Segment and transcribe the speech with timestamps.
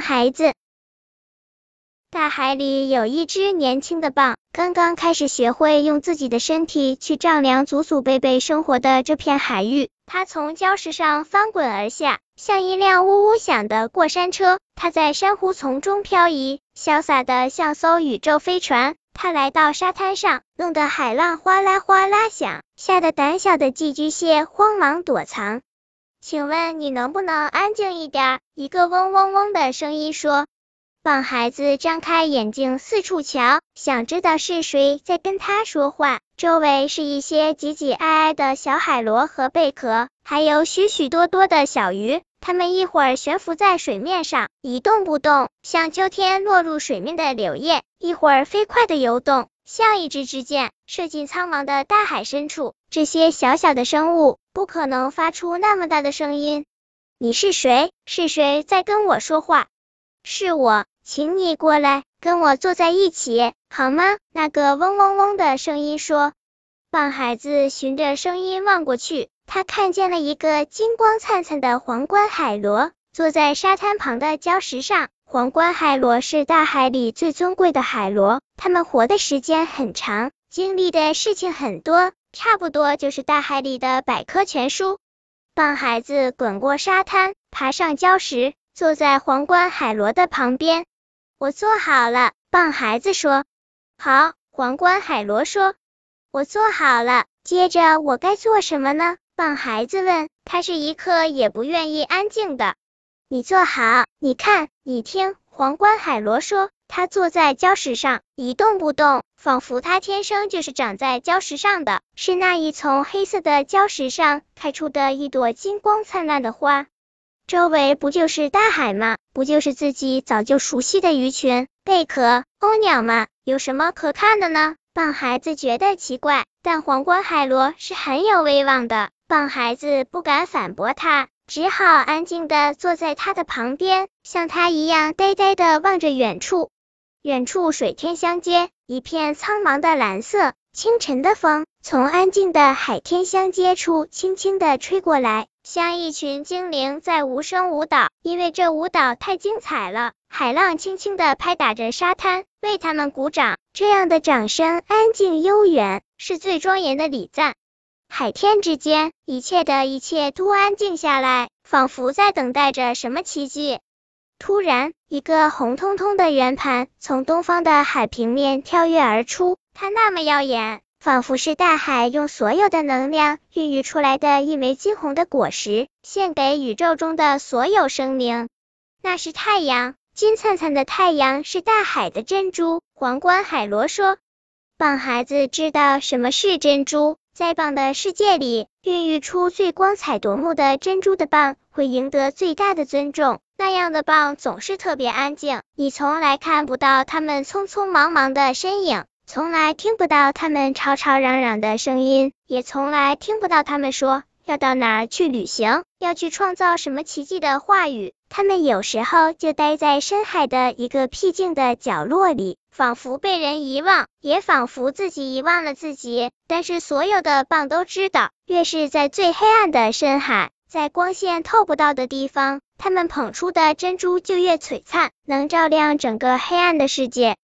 [0.00, 0.52] 孩子。
[2.10, 9.90] 大海里有一只年轻的蚌，刚刚开始学会用自己的身体去丈量祖祖辈辈生活的这片海域。
[10.06, 14.58] 它从礁石上翻滚而下，像一辆呜呜响的过山车。
[14.74, 18.96] 它在珊瑚丛中漂移，潇洒的像艘宇宙飞船。
[19.12, 25.60] 它来到沙滩上，弄得海浪哗啦哗啦响，吓得胆小的寄居蟹慌忙躲藏。
[26.20, 28.40] 请问你能不能安静一点？
[28.54, 30.46] 一个嗡嗡嗡的声音说。
[31.00, 36.18] 棒孩子张开眼睛四处瞧，想知道是谁在跟他说话。
[36.36, 42.20] 周围是一些挤挤挨挨的小海螺和贝壳，还有许许多多的小鱼。
[42.40, 52.72] 它们一会儿悬浮在水面上，一动不动，像秋天落入水面的柳叶；一会儿飞快地游动，像一支支箭，射进苍茫的大海深处。
[52.88, 56.64] 这些小小的生物不可能发出那么大的声音。
[57.18, 57.92] 你是谁？
[58.06, 59.66] 是谁在跟我说话？
[60.24, 60.86] 是我。
[61.04, 64.16] 请你过来，跟我坐在一起，好吗？
[64.32, 66.32] 那个嗡嗡嗡的声音说。
[66.90, 75.10] 棒孩子循着声音望过去，他看见了一个金光灿灿的皇冠海螺，坐在沙滩旁的礁石上。
[75.26, 84.98] 皇冠海螺是大海里最尊贵的海螺，它们活的时间很长，经历的事情很多，差不多就是大海里的百科全书。
[85.54, 90.86] 棒孩子滚过沙滩，爬上礁石，坐在皇冠海螺的旁边。
[91.36, 93.44] 我做好了，棒孩子说。
[93.98, 95.74] 好，皇冠海螺说。
[96.30, 99.18] 我做好了，接着我该做什么呢？
[99.36, 100.30] 棒孩子问。
[100.46, 102.74] 他是一刻也不愿意安静的。
[103.28, 106.70] 你坐好，你看，你听，皇冠海螺说。
[106.88, 116.86] 他坐在礁石上，一动不动，仿佛他天生就是长在礁石上的，是那一丛黑色的礁石上开出的一朵金光灿烂的花。
[117.46, 119.16] 周围不就是大海吗？
[119.32, 123.26] 不就是自己早就熟悉的鱼群、贝壳、鸥鸟吗？
[123.44, 124.74] 有什么可看的呢？
[124.92, 136.70] 棒孩子觉得奇怪，但皇冠海螺是很有威望的，棒孩子不敢反驳他，只好安静的坐在他的旁边，像他一样呆呆的望着远处。
[137.22, 140.52] 远处水天相接，一片苍茫的蓝色。
[140.72, 148.06] 清晨的风从安静的海天相接处轻轻的吹过来，像一群精灵在无声舞蹈。
[148.22, 153.56] 因为这舞蹈太精彩了，海浪轻轻的拍打着沙滩，为他们鼓掌。
[153.72, 157.54] 这样的掌声安静悠远，是最庄严的礼赞。
[158.08, 163.80] 海天之间，一切的一切都安静下来，仿佛在等待着什么奇迹。
[164.38, 169.56] 突然，一个红彤彤的圆盘从东方的海平面跳跃而出。
[169.74, 178.48] 它那么耀眼，仿佛是大海用所有的能量孕育出来的一枚金红的果实，献给宇宙中的所有生灵。
[179.02, 182.80] 那是太阳，金灿灿的太阳是大海的珍珠。
[182.94, 184.18] 皇冠海螺说
[184.78, 193.40] ：“棒孩子知道什么是珍珠，在棒的世界里，孕育出最光彩夺目的珍珠的棒会赢得最大的尊重。
[193.58, 208.14] 那样的棒总是特别安静，你从来看不到它们匆匆忙忙的身影。”从来听不到他们吵吵嚷嚷的声音，也从来听不到他们说要到哪儿去旅行，要去创造什么奇迹的话语。
[208.30, 216.30] 他们有时候就待在深海的一个僻静的角落里，仿佛被人遗忘，也仿佛自己遗忘了自己。
[216.46, 227.36] 但是所有的蚌都知道，越是在最黑暗的深海，在光线透不到的地方，他们捧出的珍珠就越璀璨，能照亮整个黑暗的世界。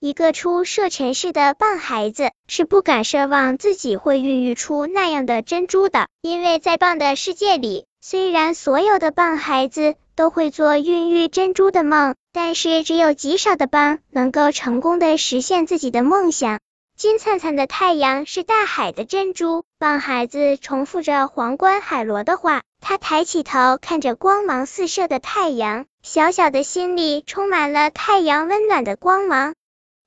[0.00, 16.60] 一个初涉尘世的棒孩子是不敢奢望自己会孕育出那样的珍珠的，因为在棒的世界里，虽然所有的棒孩子都会做孕育珍珠的梦，但是只有极少的棒能够成功的实现自己的梦想。
[16.96, 29.54] 金灿灿的太阳是大海的珍珠，棒孩子重复着皇冠海螺的话，他抬起头看着光芒四射的太阳，小小的心里充满了太阳温暖的光芒。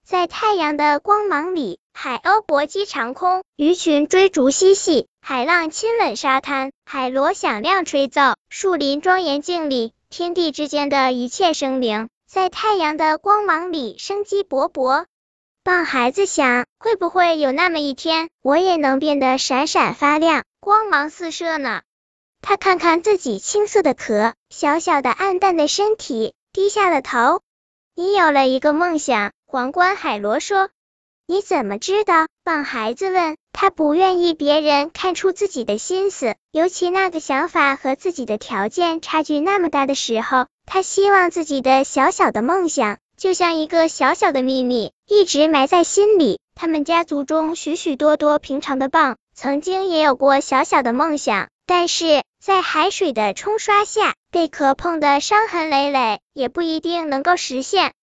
[0.03, 15.05] 在太阳的光芒里，海鸥搏击长空，鱼群追逐嬉戏，海浪亲吻沙滩，海螺响亮吹奏，树林庄严敬礼，天地之间的一切生灵，在太阳的光芒里生机勃勃。
[15.63, 21.81] 棒孩子想，会不会有那么一天，我也能变得闪闪发亮，光芒四射呢？
[22.41, 27.41] 他看看自己青色的壳，小小的暗淡的身体，低下了头。
[27.95, 29.31] 你有了一个梦想。
[29.45, 30.69] 皇冠海螺说
[31.27, 33.35] ：“你怎么知道？”棒孩子问。
[33.53, 40.47] 他不愿意别人看出自己的心思，尤其那个想法和自己的条件差距那么大的时候。
[40.65, 46.39] 他希望自己的小小的梦想，就像一个小小的秘密，一直埋在心里。
[46.55, 57.93] 他们家族中许许多多平常的蚌，曾经也有过小小的梦想，但是在海水的冲刷下，贝壳碰得伤痕累累，也不一定能够实现。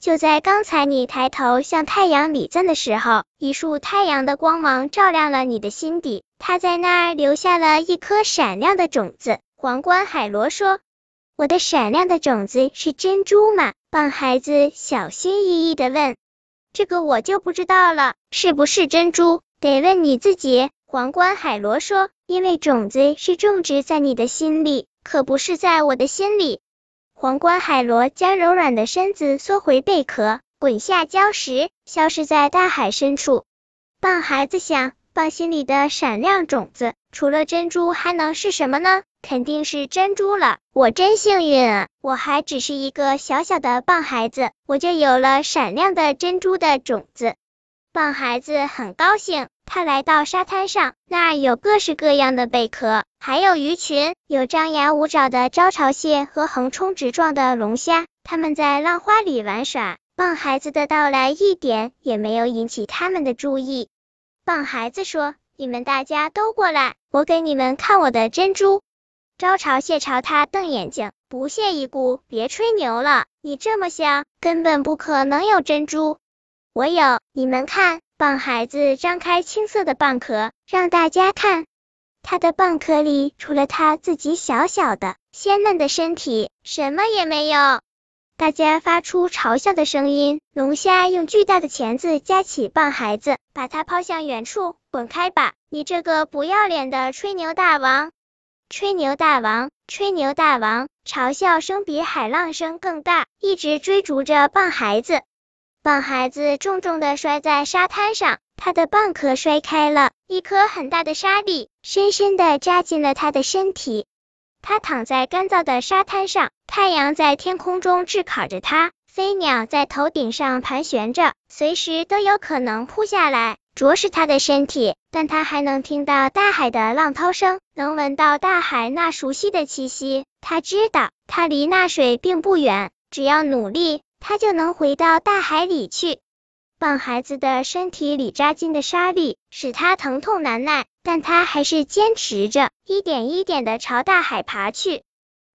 [0.00, 9.38] 就在刚才你抬头向太阳礼赞的时候，一束太阳的光芒照亮了你的心底，它在那儿留下了一颗闪亮的种子。
[9.54, 10.78] 皇冠海螺说
[11.36, 16.16] ：“我的闪亮的种子是珍珠吗？”棒孩子小心翼翼的问
[16.72, 19.42] ：“这个我就不知道了，是不是珍珠？
[19.60, 26.60] 得问你自己。”皇冠海螺说：“因为种子是种植在你的心里，可不是在我的心里。”
[27.12, 33.46] 皇冠海螺将柔软的身子缩回贝壳，滚下礁石，消失在大海深处。
[34.00, 39.02] 棒孩子想，棒心里的闪亮种子，除了珍珠还能是什么呢？
[39.22, 40.58] 肯定是珍珠了。
[40.72, 41.88] 我真幸运啊！
[42.00, 47.34] 我还只是一个小小的棒孩子，我就有了闪亮的珍珠的种子。
[47.92, 49.48] 棒孩子很高兴。
[49.72, 59.96] 他来到沙滩上，那儿有各式各样的贝壳，还有鱼群，有张牙舞爪的招潮蟹和横冲直撞的龙虾，他们在浪花里玩耍。
[60.16, 63.88] 棒孩子的到来一点也没有引起他们的注意。
[64.44, 68.82] 棒孩子说：“你们大家都过来，我给你们看我的珍珠。”
[69.38, 76.18] 招潮蟹朝他瞪眼睛，不屑一顾：“别吹牛了，你这么小，根本不可能有珍珠。
[76.72, 81.64] 我有，你们看。”蚌孩子张开青色的蚌壳，让大家看，
[82.20, 87.80] 它的蚌壳里除了它自己小小的鲜嫩的身体，什么也没有。
[88.36, 90.42] 大家发出嘲笑的声音。
[90.52, 94.76] 龙虾用巨大的钳子夹起蚌孩子，把它抛向远处。
[94.90, 98.10] 滚开吧，你这个不要脸的吹牛大王！
[98.68, 100.88] 吹牛大王，吹牛大王！
[101.08, 105.22] 嘲笑声比海浪声更大，一直追逐着蚌孩子。
[105.82, 114.04] 蚌孩子重重的摔在沙滩上，他的蚌壳摔开了，一颗很大的沙粒深深的扎进了他的身体。
[114.60, 124.94] 他躺在干燥的沙滩上，太阳在天空中炙烤着他，飞鸟在头顶上盘旋着，随时都有可能扑下来啄食他的身体。
[125.10, 130.26] 但他还能听到大海的浪涛声，能闻到大海那熟悉的气息。
[130.42, 134.02] 他知道他离那水并不远，只要努力。
[134.20, 136.20] 他就能回到大海里去。
[136.78, 145.02] 棒孩子的身体里扎进的沙粒使他疼痛难耐，但他还是坚持着，一点一点的朝大海爬去。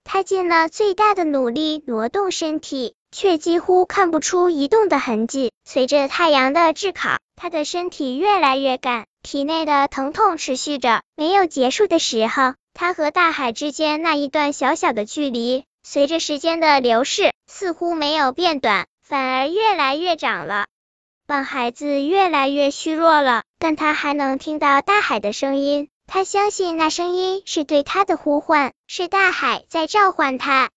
[0.03, 5.51] 他尽了最大的努力挪动身体，却几乎看不出移动的痕迹。
[5.63, 12.53] 随着太阳的炙烤，他的身体越来越干，体内的疼痛持续着，没有结束的时候。
[12.75, 15.63] 他和大海之间那一段小小的距离。
[15.87, 20.65] 随着时间的流逝，似乎没有变短，反而越来越长了。
[21.27, 25.87] 棒孩子越来越虚弱了，但他还能听到大海的声音。
[26.07, 30.71] 他相信那声音是对他的呼唤，是大海在召唤他。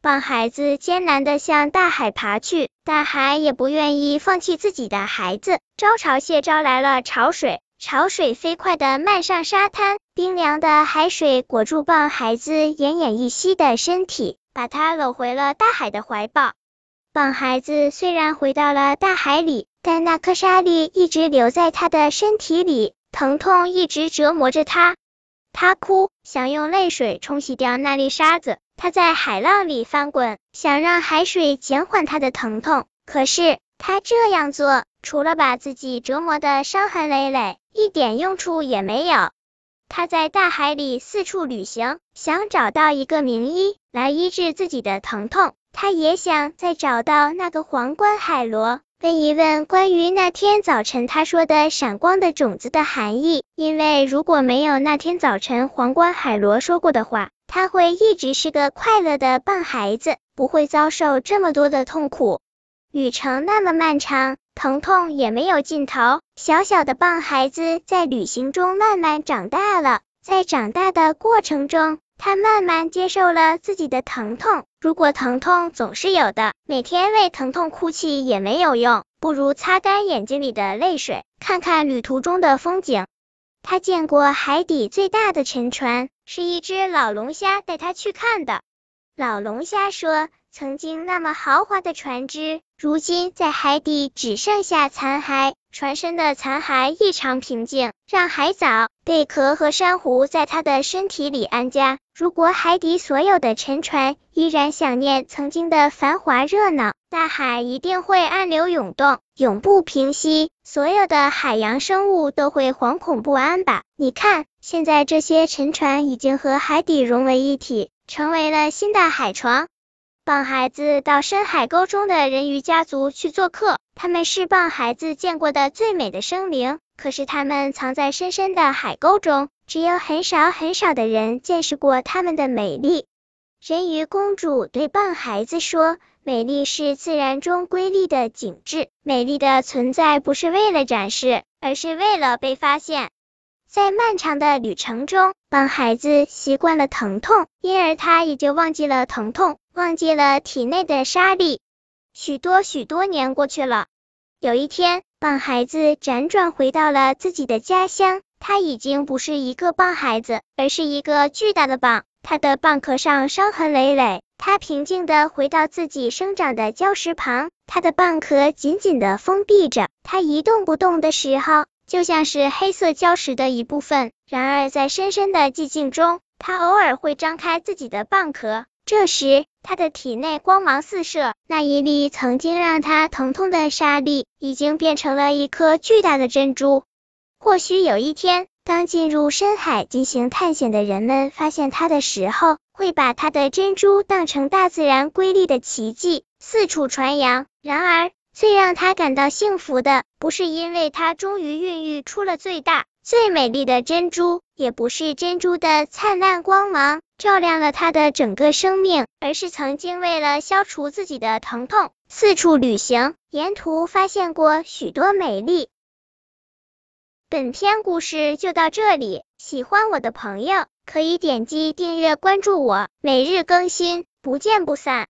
[0.00, 5.60] 棒孩子艰难的向大海爬去，大海也不愿意放弃自己的孩子。
[5.76, 14.38] 招潮蟹招来了潮水，潮水飞快的漫上沙滩，冰凉的海水裹住棒孩子奄奄一息的身体。
[14.56, 16.54] 把他搂回了大海的怀抱。
[17.12, 24.96] 棒孩子虽然回到了大海里，但那颗沙粒一直留在他的身体里，疼痛一直折磨着他。
[25.52, 28.56] 他哭，想用泪水冲洗掉那粒沙子。
[28.78, 32.86] 他在海浪里翻滚，想让海水减缓他的疼痛。
[33.04, 39.32] 可是他这样做，除了把自己折磨的伤痕累累，一点用处也没有。
[39.88, 45.54] 他在大海里四处旅行，想找到一个名医来医治自己的疼痛。
[45.72, 53.42] 他也想再找到那个皇冠海螺，问一问关于那天早晨他说的闪光的种子的含义。
[53.54, 62.40] 因为如果没有那天早晨皇冠海螺说过的话，他会一直是个快乐的棒孩子，不会遭受这么多的痛苦。
[62.90, 64.36] 旅程那么漫长。
[64.56, 66.22] 疼痛也没有尽头。
[66.34, 74.64] 小小的棒孩子在旅行中慢慢长大了，在长大的过程中，他慢慢接受了自己的疼痛。
[74.80, 83.06] 如果疼痛总是有的，每天为疼痛哭泣也没有用，不如擦干眼睛里的泪水，看看旅途中的风景。
[83.62, 88.62] 他见过海底最大的沉船，是一只老龙虾带他去看的。
[89.16, 90.28] 老龙虾说。
[90.58, 101.98] 曾经那么豪华的船只，如今在海底只剩下残骸，船身的残骸异常平静，让海藻、贝壳和珊瑚在它的身体里安家。
[102.14, 110.48] 如果海底所有的沉船依然想念曾经的繁华热闹，大海一定会暗流涌动，永不平息。
[110.64, 113.82] 所有的海洋生物都会惶恐不安吧？
[113.94, 119.68] 你看，现在这些沉船已经和海底融为一体，成为了新的海床。
[120.26, 126.80] 棒孩子到深海沟中的人鱼家族去做客，他们是棒孩子见过的最美的生灵。
[126.96, 133.06] 可是他们藏在深深的海沟中，只有很少很少的人见识过他们的美丽。
[133.64, 143.10] 人鱼公主对棒孩子说：“美丽是自然中瑰丽的景致，美丽的存在不是为了展示，而是为了被发现。”
[143.68, 151.60] 在漫长的旅程中，帮孩子习惯了疼痛，因而他也就忘记了疼痛，忘记了体内的沙粒。
[152.14, 153.86] 许多许多年过去了，
[154.40, 158.22] 有一天，棒孩子辗转回到了自己的家乡。
[158.38, 162.02] 他已经不是一个棒孩子，而是一个巨大的蚌。
[162.22, 164.22] 他的蚌壳上伤痕累累。
[164.38, 169.88] 他平静的回到自己生长的礁石旁，他的蚌壳紧紧的封闭着。
[170.02, 171.64] 他一动不动的时候。
[171.86, 174.12] 就像是黑色礁石的一部分。
[174.28, 178.66] 然而，在深深的寂静中，它偶尔会张开自己的蚌壳。
[178.84, 186.84] 这时，它的体内光芒四射，那一粒曾经让它疼痛的沙粒，已经变成了一颗巨大的珍珠。
[187.38, 197.46] 或许有一天，当进入深海进行探险的人们发现它的时候，会把它的珍珠当成大自然瑰丽的奇迹，四处传扬。
[197.62, 215.70] 然而，最让他感到幸福的，不是因为他终于孕育出了最大、最美丽的珍珠，也不是珍珠的灿烂光芒照亮了他的整个生命，而是曾经为了消除自己的疼痛，四处旅行，沿途发现过许多美丽。
[217.30, 225.04] 本篇故事就到这里，喜欢我的朋友可以点击订阅关注我，每日更新，不见不散。